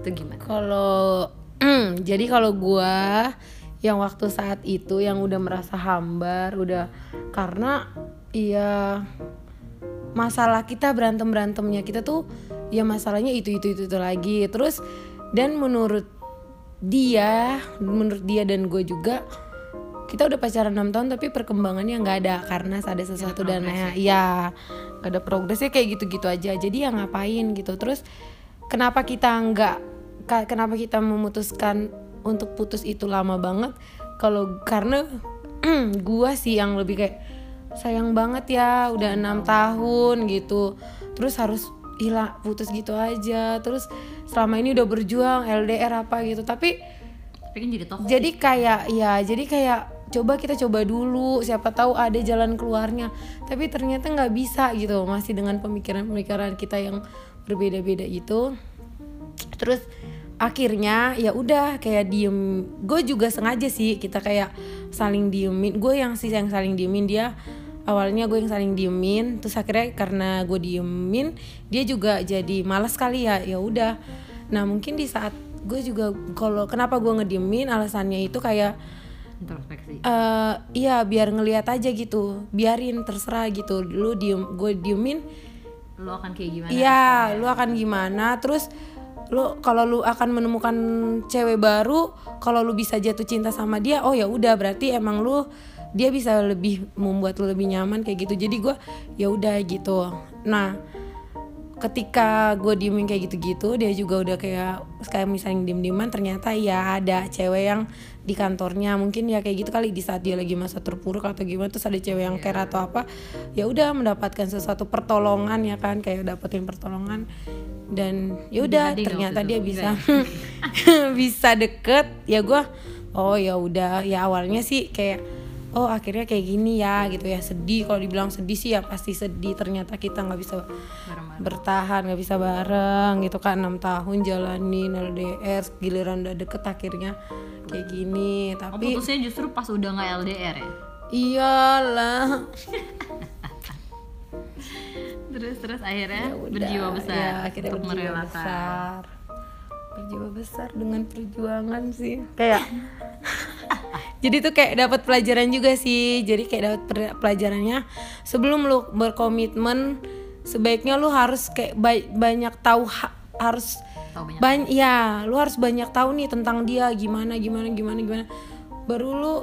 itu 0.00 0.08
gimana? 0.24 0.40
Kalau 0.40 1.28
jadi 2.08 2.24
kalau 2.24 2.56
gua 2.56 3.28
yang 3.80 3.96
waktu 4.00 4.28
saat 4.28 4.60
itu 4.64 5.00
yang 5.00 5.24
udah 5.24 5.40
merasa 5.40 5.76
hambar, 5.76 6.52
udah 6.52 6.92
karena 7.32 7.88
iya 8.32 9.04
masalah 10.12 10.66
kita 10.66 10.90
berantem 10.90 11.30
berantemnya 11.30 11.80
kita 11.86 12.02
tuh 12.02 12.26
ya 12.70 12.86
masalahnya 12.86 13.34
itu 13.34 13.58
itu 13.58 13.74
itu, 13.74 13.82
itu 13.86 13.98
lagi. 13.98 14.46
Terus 14.46 14.82
dan 15.34 15.58
menurut 15.58 16.06
dia 16.80 17.60
menurut 17.76 18.24
dia 18.24 18.48
dan 18.48 18.72
gue 18.72 18.80
juga 18.88 19.20
kita 20.08 20.26
udah 20.26 20.42
pacaran 20.42 20.74
6 20.74 20.90
tahun 20.90 21.06
tapi 21.14 21.30
perkembangannya 21.30 22.02
nggak 22.02 22.16
ada 22.26 22.42
karena 22.50 22.82
ada 22.82 23.04
sesuatu 23.06 23.46
dan 23.46 23.62
ya 23.62 23.94
ya 23.94 24.24
ada 25.06 25.18
progresnya 25.22 25.70
kayak 25.70 25.96
gitu-gitu 25.98 26.26
aja. 26.26 26.58
Jadi 26.58 26.82
ya 26.82 26.90
ngapain 26.90 27.54
gitu. 27.54 27.78
Terus 27.78 28.02
kenapa 28.66 29.06
kita 29.06 29.30
nggak 29.30 29.76
kenapa 30.50 30.74
kita 30.74 30.98
memutuskan 30.98 31.94
untuk 32.26 32.58
putus 32.58 32.82
itu 32.82 33.06
lama 33.06 33.38
banget? 33.38 33.70
Kalau 34.18 34.58
karena 34.66 35.06
gua 36.08 36.34
sih 36.34 36.58
yang 36.58 36.74
lebih 36.74 37.06
kayak 37.06 37.16
sayang 37.78 38.10
banget 38.10 38.58
ya 38.58 38.90
udah 38.90 39.14
enam 39.14 39.46
tahun 39.46 40.26
gitu. 40.26 40.74
Terus 41.14 41.38
harus 41.38 41.70
hilang 42.00 42.40
putus 42.40 42.72
gitu 42.72 42.96
aja. 42.96 43.60
Terus 43.60 43.84
selama 44.26 44.56
ini 44.58 44.72
udah 44.72 44.86
berjuang 44.88 45.40
LDR 45.44 46.02
apa 46.02 46.24
gitu. 46.24 46.42
Tapi 46.42 46.80
tapi 47.50 47.56
kan 47.66 47.68
jadi 47.74 47.86
toxic. 47.90 48.06
jadi 48.06 48.30
kayak 48.38 48.80
ya 48.94 49.12
jadi 49.26 49.44
kayak 49.44 49.80
coba 50.10 50.32
kita 50.40 50.54
coba 50.56 50.82
dulu. 50.82 51.44
Siapa 51.44 51.70
tahu 51.76 51.92
ada 51.94 52.18
jalan 52.18 52.56
keluarnya. 52.56 53.12
Tapi 53.44 53.68
ternyata 53.68 54.08
nggak 54.08 54.32
bisa 54.32 54.72
gitu. 54.74 55.04
Masih 55.04 55.36
dengan 55.36 55.60
pemikiran-pemikiran 55.60 56.56
kita 56.56 56.80
yang 56.80 57.04
berbeda-beda 57.44 58.06
itu 58.06 58.54
terus 59.60 59.84
akhirnya 60.40 61.12
ya 61.20 61.36
udah 61.36 61.76
kayak 61.82 62.08
diem. 62.08 62.64
Gue 62.86 63.04
juga 63.04 63.28
sengaja 63.28 63.68
sih 63.68 64.00
kita 64.00 64.24
kayak 64.24 64.50
saling 64.88 65.28
diemin. 65.28 65.76
Gue 65.76 66.00
yang 66.00 66.16
sih 66.16 66.32
yang 66.32 66.48
saling 66.48 66.80
diemin. 66.80 67.04
Dia 67.04 67.36
awalnya 67.88 68.28
gue 68.28 68.38
yang 68.44 68.50
saling 68.50 68.72
diemin 68.76 69.40
terus 69.40 69.56
akhirnya 69.56 69.92
karena 69.96 70.44
gue 70.44 70.58
diemin 70.60 71.36
dia 71.72 71.82
juga 71.84 72.20
jadi 72.20 72.62
malas 72.64 72.96
kali 72.96 73.24
ya 73.24 73.40
ya 73.40 73.56
udah. 73.60 73.96
Nah 74.52 74.66
mungkin 74.66 74.98
di 74.98 75.06
saat 75.06 75.32
gue 75.64 75.80
juga 75.84 76.12
kalau 76.36 76.64
kenapa 76.64 76.96
gue 76.98 77.22
ngediemin 77.22 77.68
alasannya 77.68 78.24
itu 78.24 78.40
kayak 78.40 78.76
introspeksi. 79.40 80.04
eh 80.04 80.54
iya 80.76 81.00
biar 81.04 81.32
ngelihat 81.32 81.68
aja 81.68 81.88
gitu 81.92 82.44
biarin 82.52 83.04
terserah 83.04 83.48
gitu. 83.52 83.80
Lu 83.84 84.16
diem 84.16 84.56
gue 84.56 84.76
diemin 84.76 85.20
lu 86.00 86.08
akan 86.08 86.32
kayak 86.32 86.50
gimana? 86.56 86.70
iya 86.72 87.36
lu 87.36 87.44
akan 87.44 87.76
gimana? 87.76 88.26
Terus 88.40 88.72
lu 89.30 89.62
kalau 89.62 89.86
lu 89.86 89.98
akan 90.02 90.28
menemukan 90.34 90.76
cewek 91.30 91.60
baru 91.60 92.10
kalau 92.42 92.66
lu 92.66 92.74
bisa 92.74 92.98
jatuh 92.98 93.22
cinta 93.22 93.54
sama 93.54 93.78
dia 93.78 94.02
oh 94.02 94.10
ya 94.10 94.26
udah 94.26 94.58
berarti 94.58 94.90
emang 94.90 95.22
lu 95.22 95.46
dia 95.90 96.08
bisa 96.14 96.38
lebih 96.42 96.86
membuat 96.94 97.38
lu 97.42 97.50
lebih 97.50 97.66
nyaman 97.70 98.06
kayak 98.06 98.28
gitu. 98.28 98.34
Jadi 98.46 98.56
gue 98.62 98.74
ya 99.18 99.26
udah 99.30 99.58
gitu. 99.66 100.14
Nah 100.46 100.78
ketika 101.80 102.60
gue 102.60 102.76
diemin 102.76 103.08
kayak 103.08 103.32
gitu-gitu 103.32 103.80
dia 103.80 103.88
juga 103.96 104.20
udah 104.20 104.36
kayak 104.36 104.84
kayak 105.08 105.24
misalnya 105.32 105.72
diem-dieman 105.72 106.12
ternyata 106.12 106.52
ya 106.52 107.00
ada 107.00 107.24
cewek 107.26 107.64
yang 107.64 107.80
di 108.20 108.36
kantornya. 108.36 109.00
Mungkin 109.00 109.32
ya 109.32 109.40
kayak 109.40 109.66
gitu 109.66 109.70
kali 109.72 109.88
di 109.90 110.04
saat 110.04 110.20
dia 110.20 110.36
lagi 110.36 110.54
masa 110.54 110.84
terpuruk 110.84 111.24
atau 111.24 111.42
gimana 111.42 111.72
terus 111.72 111.88
ada 111.88 111.96
cewek 111.96 112.22
yang 112.22 112.36
care 112.36 112.60
atau 112.60 112.84
apa 112.84 113.08
ya 113.56 113.64
udah 113.64 113.96
mendapatkan 113.96 114.46
sesuatu 114.46 114.86
pertolongan 114.86 115.64
ya 115.64 115.80
kan 115.80 116.04
kayak 116.04 116.28
dapetin 116.28 116.68
pertolongan. 116.68 117.26
Dan 117.90 118.38
ya 118.54 118.70
udah 118.70 118.94
ternyata 118.94 119.42
dia 119.42 119.58
bisa 119.58 119.98
bisa 121.18 121.56
deket. 121.58 122.06
Ya 122.28 122.44
gue 122.44 122.62
oh 123.16 123.34
ya 123.34 123.58
udah 123.58 124.06
ya 124.06 124.28
awalnya 124.28 124.62
sih 124.62 124.92
kayak 124.92 125.39
oh 125.72 125.86
akhirnya 125.86 126.26
kayak 126.26 126.44
gini 126.44 126.78
ya 126.78 127.06
gitu 127.06 127.26
ya. 127.26 127.38
Sedih 127.38 127.86
kalau 127.86 128.00
dibilang 128.00 128.30
sedih 128.30 128.58
sih 128.58 128.70
ya 128.72 128.80
pasti 128.80 129.12
sedih. 129.12 129.54
Ternyata 129.54 129.94
kita 129.96 130.22
nggak 130.22 130.40
bisa 130.40 130.64
bertahan 131.38 132.04
nggak 132.04 132.20
bisa 132.20 132.34
bareng 132.36 133.22
gitu 133.22 133.38
kan. 133.38 133.60
Enam 133.60 133.76
tahun 133.78 134.22
jalanin 134.22 134.92
LDR 134.92 135.62
giliran 135.78 136.26
udah 136.26 136.34
deket 136.34 136.62
akhirnya 136.64 137.14
kayak 137.66 137.86
gini. 137.88 138.54
Oh, 138.58 138.70
tapi 138.72 138.94
putusnya 138.94 139.22
justru 139.24 139.46
pas 139.50 139.66
udah 139.66 139.90
nggak 139.92 140.10
LDR 140.24 140.56
ya? 140.58 140.70
Iyalah. 141.10 142.26
Terus 145.30 145.62
terus 145.62 145.80
akhirnya 145.80 146.34
Ya 146.34 146.36
udah, 146.36 146.50
berjiwa 146.50 146.88
besar 146.90 147.14
ya, 147.16 147.32
akhirnya 147.46 147.70
untuk 147.70 147.82
berjiwa 147.86 148.02
merelakan. 148.12 148.26
besar. 148.26 149.02
Berjiwa 149.90 150.28
besar 150.34 150.68
dengan 150.74 151.00
perjuangan 151.06 151.82
sih. 151.94 152.16
Kayak 152.34 152.62
jadi 154.20 154.36
tuh 154.44 154.52
kayak 154.52 154.72
dapat 154.76 155.00
pelajaran 155.08 155.48
juga 155.48 155.72
sih. 155.74 156.20
Jadi 156.22 156.44
kayak 156.44 156.62
dapat 156.62 156.80
pelajarannya 157.18 157.88
sebelum 158.22 158.68
lu 158.68 158.84
berkomitmen 158.92 160.00
sebaiknya 160.44 160.96
lu 161.00 161.08
harus 161.12 161.48
kayak 161.52 161.76
ba- 161.76 162.10
banyak 162.12 162.54
tahu 162.60 162.84
ha- 162.88 163.16
harus 163.40 163.80
Tahu 164.10 164.26
banyak 164.26 164.40
banyak 164.42 164.68
ya 164.74 165.22
lu 165.24 165.38
harus 165.38 165.54
banyak 165.54 165.88
tahu 165.94 166.18
nih 166.18 166.28
tentang 166.28 166.66
dia 166.66 166.90
gimana 166.92 167.38
gimana 167.40 167.68
gimana 167.72 167.98
gimana. 168.02 168.24
Baru 168.84 169.10
lu 169.16 169.34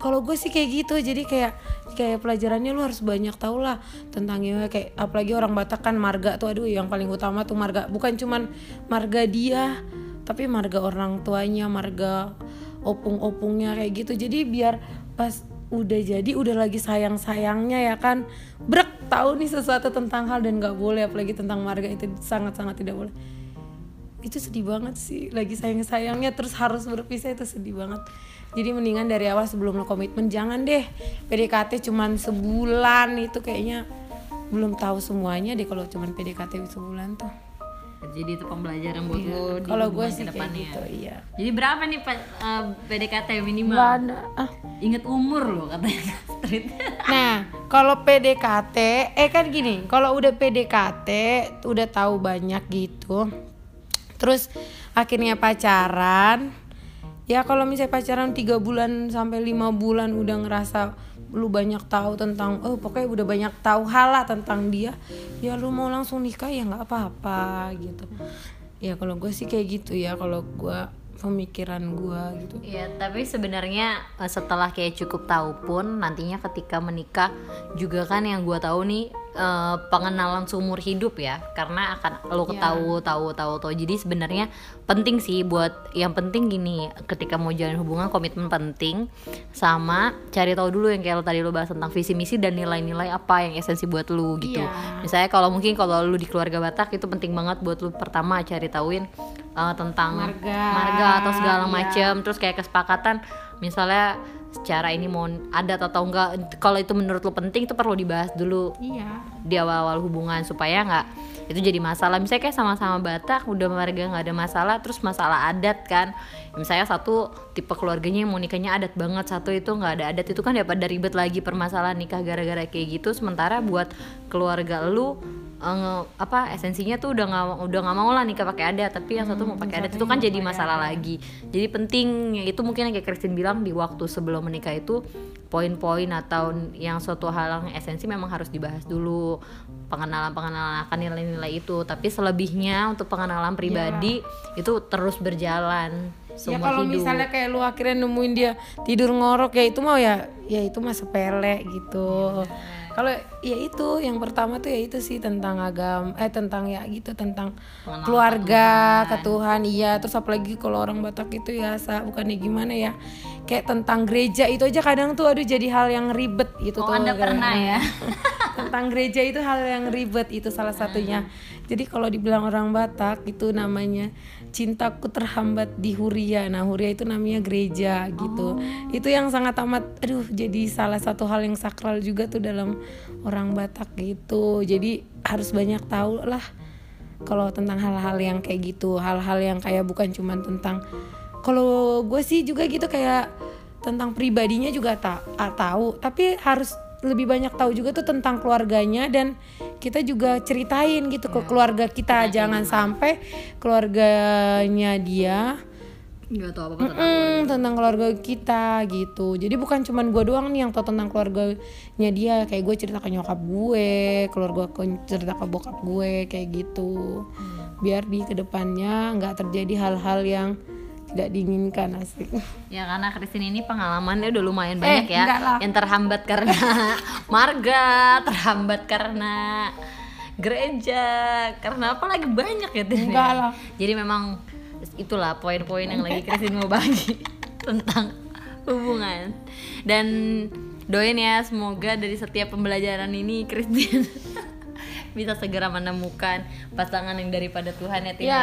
kalau 0.00 0.20
gue 0.20 0.36
sih 0.36 0.48
kayak 0.48 0.68
gitu. 0.84 0.94
Jadi 1.00 1.22
kayak 1.28 1.52
kayak 1.94 2.24
pelajarannya 2.24 2.72
lu 2.72 2.82
harus 2.82 3.04
banyak 3.04 3.36
tahu 3.36 3.60
lah 3.60 3.78
tentangnya 4.10 4.66
kayak 4.72 4.96
apalagi 4.96 5.36
orang 5.36 5.52
Batak 5.52 5.84
kan 5.84 5.96
marga 6.00 6.40
tuh 6.40 6.56
aduh 6.56 6.66
yang 6.66 6.88
paling 6.88 7.10
utama 7.12 7.44
tuh 7.44 7.56
marga. 7.58 7.86
Bukan 7.92 8.16
cuman 8.16 8.48
marga 8.88 9.28
dia 9.28 9.84
tapi 10.24 10.48
marga 10.48 10.80
orang 10.80 11.20
tuanya 11.20 11.68
marga 11.68 12.32
opung-opungnya 12.84 13.74
kayak 13.74 13.92
gitu. 14.04 14.12
Jadi 14.14 14.44
biar 14.44 14.78
pas 15.18 15.42
udah 15.72 16.00
jadi 16.04 16.30
udah 16.38 16.54
lagi 16.54 16.78
sayang 16.78 17.18
sayangnya 17.18 17.92
ya 17.92 17.96
kan. 17.98 18.28
Brek 18.62 19.10
tahu 19.10 19.40
nih 19.40 19.50
sesuatu 19.50 19.90
tentang 19.90 20.28
hal 20.30 20.44
dan 20.44 20.62
nggak 20.62 20.76
boleh 20.76 21.08
apalagi 21.08 21.34
tentang 21.34 21.64
marga 21.64 21.88
itu 21.88 22.06
sangat 22.22 22.54
sangat 22.54 22.84
tidak 22.84 22.94
boleh. 22.94 23.14
Itu 24.24 24.40
sedih 24.40 24.64
banget 24.64 24.96
sih 24.96 25.28
lagi 25.32 25.58
sayang 25.58 25.84
sayangnya 25.84 26.32
terus 26.32 26.54
harus 26.56 26.86
berpisah 26.86 27.34
itu 27.34 27.44
sedih 27.44 27.74
banget. 27.74 28.04
Jadi 28.54 28.70
mendingan 28.70 29.10
dari 29.10 29.26
awal 29.26 29.50
sebelum 29.50 29.74
lo 29.74 29.84
komitmen 29.84 30.30
jangan 30.30 30.62
deh. 30.62 30.86
PDKT 31.26 31.90
cuman 31.90 32.14
sebulan 32.14 33.18
itu 33.18 33.42
kayaknya 33.42 33.82
belum 34.54 34.78
tahu 34.78 35.02
semuanya 35.02 35.58
deh 35.58 35.66
kalau 35.66 35.82
cuman 35.90 36.14
PDKT 36.14 36.70
sebulan 36.70 37.18
tuh 37.18 37.43
jadi 38.12 38.30
itu 38.36 38.44
pembelajaran 38.44 39.08
buat 39.08 39.22
lo 39.24 39.44
di 39.62 39.68
kalau 39.68 39.86
gue 39.88 40.06
sih 40.12 40.24
kayak 40.28 40.50
gitu 40.52 40.82
iya. 40.90 41.16
Jadi 41.34 41.50
berapa 41.50 41.82
nih 41.82 42.00
Pak, 42.04 42.16
eh, 42.16 42.62
PDKT 42.86 43.28
minimal? 43.42 43.74
Ada 43.74 44.18
ah. 44.38 44.50
inget 44.78 45.02
umur 45.08 45.42
lo 45.42 45.64
katanya 45.66 46.14
street 46.38 46.66
Nah, 47.10 47.48
kalau 47.72 48.06
PDKT, 48.06 48.76
eh 49.18 49.28
kan 49.32 49.50
gini, 49.50 49.82
kalau 49.90 50.14
udah 50.14 50.30
PDKT, 50.34 51.08
udah 51.66 51.86
tahu 51.90 52.22
banyak 52.22 52.62
gitu, 52.70 53.30
terus 54.20 54.46
akhirnya 54.94 55.34
pacaran, 55.34 56.54
ya 57.26 57.42
kalau 57.42 57.66
misalnya 57.66 57.92
pacaran 57.92 58.30
tiga 58.36 58.62
bulan 58.62 59.10
sampai 59.10 59.42
lima 59.42 59.74
bulan 59.74 60.14
udah 60.14 60.36
ngerasa 60.44 60.80
lu 61.34 61.50
banyak 61.50 61.82
tahu 61.90 62.14
tentang, 62.14 62.62
oh 62.62 62.78
pokoknya 62.78 63.10
udah 63.10 63.26
banyak 63.26 63.52
tahu 63.60 63.82
hal 63.90 64.14
tentang 64.24 64.70
dia, 64.70 64.94
ya 65.42 65.58
lu 65.58 65.74
mau 65.74 65.90
langsung 65.90 66.22
nikah 66.22 66.48
ya 66.48 66.62
nggak 66.62 66.86
apa-apa 66.86 67.74
gitu. 67.74 68.06
Ya 68.78 68.94
kalau 68.94 69.18
gue 69.18 69.34
sih 69.34 69.50
kayak 69.50 69.66
gitu 69.66 69.98
ya, 69.98 70.14
kalau 70.14 70.46
gue 70.46 70.78
pemikiran 71.18 71.82
gue 71.96 72.22
gitu. 72.44 72.56
Ya, 72.60 72.84
tapi 73.00 73.24
sebenarnya 73.24 74.04
eh, 74.20 74.28
setelah 74.28 74.70
kayak 74.70 75.00
cukup 75.00 75.24
tahu 75.24 75.50
pun 75.64 76.04
nantinya 76.04 76.36
ketika 76.38 76.78
menikah 76.84 77.32
juga 77.80 78.04
kan 78.04 78.28
yang 78.28 78.44
gua 78.44 78.60
tahu 78.60 78.84
nih 78.84 79.08
eh, 79.34 79.76
pengenalan 79.88 80.44
seumur 80.44 80.78
hidup 80.78 81.14
ya 81.16 81.42
karena 81.52 81.94
akan 81.94 82.12
lo 82.28 82.46
Iya. 82.46 82.60
tahu 82.60 82.88
tahu 83.00 83.26
tahu 83.32 83.52
tahu 83.58 83.72
jadi 83.74 83.94
sebenarnya 83.96 84.46
penting 84.84 85.18
sih 85.18 85.42
buat 85.42 85.72
yang 85.92 86.12
penting 86.12 86.46
gini 86.46 86.86
ketika 87.04 87.34
mau 87.34 87.50
jalan 87.50 87.74
hubungan 87.76 88.06
komitmen 88.06 88.46
penting 88.46 89.10
sama 89.50 90.00
cari 90.28 90.52
tahu 90.52 90.70
dulu 90.70 90.86
yang 90.88 91.00
kayak 91.00 91.16
lo 91.16 91.24
tadi 91.24 91.40
lo 91.40 91.50
bahas 91.50 91.66
tentang 91.66 91.90
visi 91.90 92.12
misi 92.12 92.36
dan 92.36 92.52
nilai-nilai 92.52 93.08
apa 93.08 93.42
yang 93.42 93.56
esensi 93.56 93.84
buat 93.84 94.06
lu 94.08 94.38
gitu 94.38 94.60
Iya. 94.60 95.00
misalnya 95.00 95.28
kalau 95.28 95.48
mungkin 95.48 95.74
kalau 95.74 96.02
lu 96.02 96.14
di 96.14 96.24
keluarga 96.24 96.60
Batak 96.60 96.92
itu 96.92 97.04
penting 97.04 97.32
banget 97.32 97.58
buat 97.58 97.78
lu 97.78 97.90
pertama 97.90 98.38
cari 98.40 98.68
tahuin 98.68 99.04
eh, 99.50 99.74
tentang 99.74 100.12
Marga. 100.16 100.60
marga 100.70 101.08
atau 101.20 101.32
segala 101.34 101.64
Iya. 101.64 101.72
macam 101.72 102.12
terus 102.20 102.36
kayak 102.36 102.56
kesepakatan 102.56 103.18
misalnya 103.58 104.18
secara 104.54 104.94
ini 104.94 105.10
mau 105.10 105.26
adat 105.50 105.80
atau 105.90 106.06
enggak 106.06 106.58
kalau 106.62 106.78
itu 106.78 106.94
menurut 106.94 107.20
lo 107.26 107.34
penting 107.34 107.66
itu 107.66 107.74
perlu 107.74 107.98
dibahas 107.98 108.30
dulu. 108.38 108.72
Iya. 108.78 109.20
Di 109.42 109.58
awal-awal 109.58 109.98
hubungan 110.00 110.46
supaya 110.46 110.86
nggak 110.86 111.06
itu 111.50 111.60
jadi 111.60 111.76
masalah. 111.82 112.16
Misalnya 112.22 112.48
kayak 112.48 112.56
sama-sama 112.56 112.96
Batak 113.02 113.44
udah 113.44 113.68
marga 113.68 114.08
nggak 114.08 114.24
ada 114.24 114.34
masalah 114.34 114.76
terus 114.80 115.02
masalah 115.04 115.52
adat 115.52 115.84
kan. 115.84 116.16
Misalnya 116.56 116.88
satu 116.88 117.34
tipe 117.52 117.74
keluarganya 117.76 118.24
yang 118.24 118.32
mau 118.32 118.40
nikahnya 118.40 118.78
adat 118.78 118.94
banget 118.96 119.28
satu 119.28 119.52
itu 119.52 119.74
nggak 119.74 119.92
ada 120.00 120.04
adat 120.14 120.26
itu 120.32 120.40
kan 120.40 120.56
ya 120.56 120.64
pada 120.64 120.88
ribet 120.88 121.12
lagi 121.12 121.44
permasalahan 121.44 121.98
nikah 121.98 122.24
gara-gara 122.24 122.64
kayak 122.64 123.02
gitu. 123.02 123.12
Sementara 123.12 123.60
buat 123.60 123.92
keluarga 124.32 124.86
lu 124.88 125.20
eh, 125.64 126.00
apa 126.20 126.52
esensinya 126.52 127.00
tuh 127.00 127.16
udah 127.16 127.24
nggak 127.24 127.46
udah 127.64 127.80
nggak 127.80 127.96
mau 127.96 128.10
lah 128.12 128.22
nikah 128.22 128.44
pakai 128.44 128.76
adat 128.76 128.92
tapi 129.00 129.16
yang 129.16 129.26
satu 129.26 129.48
mau 129.48 129.56
pakai 129.56 129.80
adat 129.80 129.96
itu 129.96 130.04
kan 130.04 130.20
jadi 130.20 130.38
masalah 130.44 130.76
lagi. 130.76 131.16
Jadi 131.48 131.66
penting 131.72 132.06
itu 132.44 132.60
mungkin 132.60 132.90
yang 132.90 132.94
kayak 132.94 133.08
Christine 133.08 133.32
bilang 133.32 133.64
di 133.64 133.72
waktu 133.72 134.04
sebelum 134.04 134.44
menikah 134.44 134.76
itu 134.76 135.00
poin-poin 135.48 136.10
atau 136.12 136.52
yang 136.76 137.00
suatu 137.00 137.30
hal 137.32 137.64
yang 137.64 137.78
esensi 137.78 138.04
memang 138.04 138.28
harus 138.28 138.50
dibahas 138.52 138.84
dulu 138.84 139.40
pengenalan-pengenalan 139.88 140.86
akan 140.88 140.98
nilai-nilai 141.00 141.64
itu. 141.64 141.82
Tapi 141.82 142.12
selebihnya 142.12 142.92
untuk 142.92 143.08
pengenalan 143.08 143.56
pribadi 143.56 144.20
itu 144.54 144.72
terus 144.86 145.16
berjalan 145.16 146.12
ya 146.34 146.58
seumur 146.58 146.66
kalau 146.66 146.82
hidup. 146.82 146.94
misalnya 146.98 147.26
kayak 147.30 147.48
lu 147.50 147.62
akhirnya 147.62 147.96
nemuin 148.04 148.32
dia 148.34 148.52
tidur 148.82 149.14
ngorok 149.14 149.54
ya 149.54 149.64
itu 149.70 149.78
mau 149.78 149.94
ya 149.94 150.26
ya 150.50 150.60
itu 150.60 150.78
mah 150.82 150.92
sepele 150.92 151.62
gitu 151.70 152.42
kalau 152.94 153.10
ya 153.42 153.56
itu 153.58 153.98
yang 153.98 154.22
pertama 154.22 154.62
tuh 154.62 154.70
ya 154.70 154.80
itu 154.86 155.02
sih 155.02 155.18
tentang 155.18 155.58
agama 155.58 156.14
eh 156.14 156.30
tentang 156.30 156.70
ya 156.70 156.86
gitu 156.86 157.12
tentang 157.18 157.58
Mengenal 157.82 158.06
keluarga 158.06 158.68
ke 159.10 159.16
Tuhan 159.26 159.60
iya. 159.66 159.92
Terus 159.98 160.14
apalagi 160.14 160.54
kalau 160.54 160.78
orang 160.78 161.02
Batak 161.02 161.34
itu 161.34 161.58
ya 161.58 161.74
sa 161.76 162.06
bukannya 162.06 162.38
gimana 162.38 162.70
ya 162.70 162.94
kayak 163.44 163.68
tentang 163.68 164.08
gereja 164.08 164.48
itu 164.48 164.64
aja 164.64 164.80
kadang 164.80 165.12
tuh 165.12 165.28
aduh 165.28 165.44
jadi 165.44 165.66
hal 165.68 165.86
yang 165.92 166.06
ribet 166.16 166.48
gitu 166.64 166.80
oh 166.80 166.88
tuh 166.88 166.94
anda 166.96 167.12
pernah 167.12 167.52
ya? 167.52 167.78
Tentang 168.58 168.86
gereja 168.86 169.20
itu 169.20 169.42
hal 169.42 169.60
yang 169.66 169.84
ribet 169.90 170.30
itu 170.30 170.46
salah 170.48 170.70
satunya. 170.70 171.26
Jadi 171.66 171.90
kalau 171.90 172.06
dibilang 172.06 172.46
orang 172.46 172.70
Batak 172.70 173.26
itu 173.26 173.50
namanya 173.50 174.14
cintaku 174.54 175.10
terhambat 175.10 175.74
di 175.82 175.98
Huria. 175.98 176.46
Nah 176.46 176.62
Huria 176.62 176.94
itu 176.94 177.02
namanya 177.02 177.42
gereja 177.42 178.06
gitu. 178.06 178.62
Itu 178.94 179.10
yang 179.10 179.34
sangat 179.34 179.58
amat 179.58 179.82
aduh 179.98 180.22
jadi 180.30 180.70
salah 180.70 181.02
satu 181.02 181.26
hal 181.26 181.42
yang 181.42 181.58
sakral 181.58 181.98
juga 181.98 182.30
tuh 182.30 182.38
dalam 182.38 182.78
orang 183.26 183.50
Batak 183.50 183.98
gitu. 183.98 184.62
Jadi 184.62 185.02
harus 185.26 185.50
banyak 185.50 185.82
tahu 185.90 186.22
lah 186.22 186.42
kalau 187.26 187.50
tentang 187.50 187.82
hal-hal 187.82 188.14
yang 188.22 188.38
kayak 188.38 188.78
gitu. 188.78 189.02
Hal-hal 189.02 189.42
yang 189.42 189.58
kayak 189.58 189.82
bukan 189.82 190.14
cuman 190.14 190.46
tentang 190.46 190.86
kalau 191.42 192.06
gue 192.06 192.22
sih 192.22 192.46
juga 192.46 192.70
gitu 192.70 192.86
kayak 192.86 193.28
tentang 193.82 194.14
pribadinya 194.14 194.70
juga 194.70 194.94
tak 194.94 195.26
tahu. 195.58 195.98
Tapi 195.98 196.38
harus 196.38 196.72
lebih 197.04 197.28
banyak 197.28 197.52
tahu 197.54 197.76
juga 197.76 197.92
tuh 197.92 198.08
tentang 198.08 198.40
keluarganya 198.40 199.06
dan 199.12 199.36
kita 199.78 200.00
juga 200.00 200.40
ceritain 200.40 201.04
gitu 201.12 201.28
ke 201.28 201.40
keluarga 201.44 201.84
kita. 201.86 202.32
Jangan 202.32 202.64
sampai 202.64 203.20
keluarganya 203.60 204.96
dia 204.96 205.60
nggak 206.24 206.52
tahu 206.56 206.72
apa 206.72 206.88
apa 206.88 207.04
Mm, 207.04 207.36
tentang 207.46 207.72
keluarga 207.76 208.08
kita 208.16 208.64
gitu. 208.88 209.36
Jadi 209.36 209.54
bukan 209.60 209.84
cuman 209.84 210.08
gue 210.08 210.24
doang 210.24 210.48
nih 210.50 210.64
yang 210.64 210.72
tahu 210.72 210.90
tentang 210.90 211.12
keluarganya 211.12 212.10
dia. 212.10 212.48
Kayak 212.48 212.62
gue 212.64 212.74
cerita 212.80 212.98
ke 212.98 213.08
nyokap 213.12 213.38
gue 213.44 213.88
keluarga 214.32 214.66
gue 214.72 214.86
cerita 215.04 215.36
ke 215.36 215.44
bokap 215.44 215.76
gue 215.84 216.24
kayak 216.26 216.48
gitu. 216.50 217.28
Biar 217.84 218.08
di 218.08 218.24
ke 218.24 218.32
depannya 218.32 219.12
nggak 219.20 219.44
terjadi 219.44 219.74
hal-hal 219.76 220.20
yang 220.24 220.50
tidak 221.14 221.30
diinginkan 221.30 221.94
asik 221.96 222.26
Ya 222.66 222.84
karena 222.84 223.14
Christine 223.14 223.48
ini 223.48 223.62
pengalamannya 223.62 224.34
udah 224.34 224.42
lumayan 224.42 224.76
Eh, 224.78 224.82
banyak 224.82 225.06
ya 225.08 225.22
enggak 225.22 225.40
lah. 225.40 225.56
Yang 225.62 225.72
terhambat 225.78 226.20
karena 226.26 226.58
marga, 227.34 227.86
terhambat 228.26 228.80
karena 228.84 229.34
gereja 230.34 231.04
Karena 231.58 231.94
apa 231.94 232.04
lagi 232.10 232.26
banyak 232.26 232.70
ya 232.74 232.84
ya? 232.84 232.98
Enggak 233.06 233.30
lah. 233.32 233.50
Jadi 233.78 233.92
memang 233.94 234.42
itulah 234.98 235.38
poin-poin 235.38 235.86
yang 235.86 236.02
lagi 236.02 236.26
Christine 236.26 236.58
mau 236.58 236.66
bagi 236.66 237.14
Tentang 237.64 238.10
hubungan 238.66 239.30
Dan 239.86 240.06
doain 240.84 241.16
ya 241.16 241.40
semoga 241.40 241.96
dari 241.96 242.12
setiap 242.12 242.52
pembelajaran 242.52 243.08
ini 243.08 243.48
Christine 243.48 244.04
bisa 245.14 245.38
segera 245.38 245.70
menemukan 245.70 246.42
pasangan 246.74 247.14
yang 247.14 247.30
daripada 247.30 247.70
Tuhan 247.72 248.04
ya 248.04 248.12
Tin 248.18 248.26
ya 248.26 248.42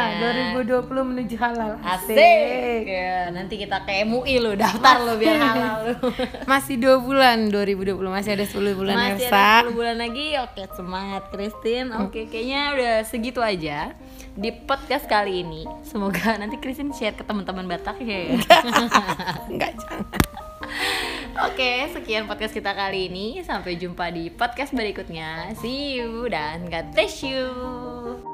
2020 0.56 0.88
menuju 0.88 1.36
halal 1.36 1.76
Asik. 1.84 2.16
Ya, 2.88 3.28
nanti 3.28 3.60
kita 3.60 3.84
ke 3.84 4.02
MUI 4.08 4.40
lu 4.40 4.56
daftar 4.56 5.04
lu 5.04 5.20
biar 5.20 5.36
halal 5.36 5.92
lu. 5.92 5.96
masih 6.50 6.80
dua 6.80 6.96
bulan 6.98 7.52
2020 7.52 8.00
masih 8.00 8.30
ada 8.34 8.44
10 8.48 8.78
bulan 8.78 8.94
Masih 8.96 9.28
ada 9.28 9.68
10 9.68 9.76
bulan 9.76 9.96
lagi. 10.00 10.26
Oke, 10.40 10.62
semangat 10.72 11.22
Christine. 11.28 11.88
Oke, 12.00 12.26
kayaknya 12.26 12.62
udah 12.74 12.94
segitu 13.04 13.40
aja 13.44 13.92
di 14.32 14.48
podcast 14.48 15.04
kali 15.04 15.44
ini. 15.44 15.68
Semoga 15.84 16.40
nanti 16.40 16.56
Christine 16.56 16.96
share 16.96 17.12
ke 17.12 17.24
teman-teman 17.24 17.68
Batak 17.68 18.00
ya. 18.00 18.32
enggak 19.52 19.76
jangan 19.76 20.06
Oke, 21.32 21.88
sekian 21.96 22.28
podcast 22.28 22.52
kita 22.52 22.76
kali 22.76 23.08
ini. 23.08 23.40
Sampai 23.40 23.80
jumpa 23.80 24.12
di 24.12 24.28
podcast 24.28 24.76
berikutnya. 24.76 25.56
See 25.56 25.96
you 25.96 26.28
dan 26.28 26.68
God 26.68 26.92
bless 26.92 27.24
you. 27.24 28.31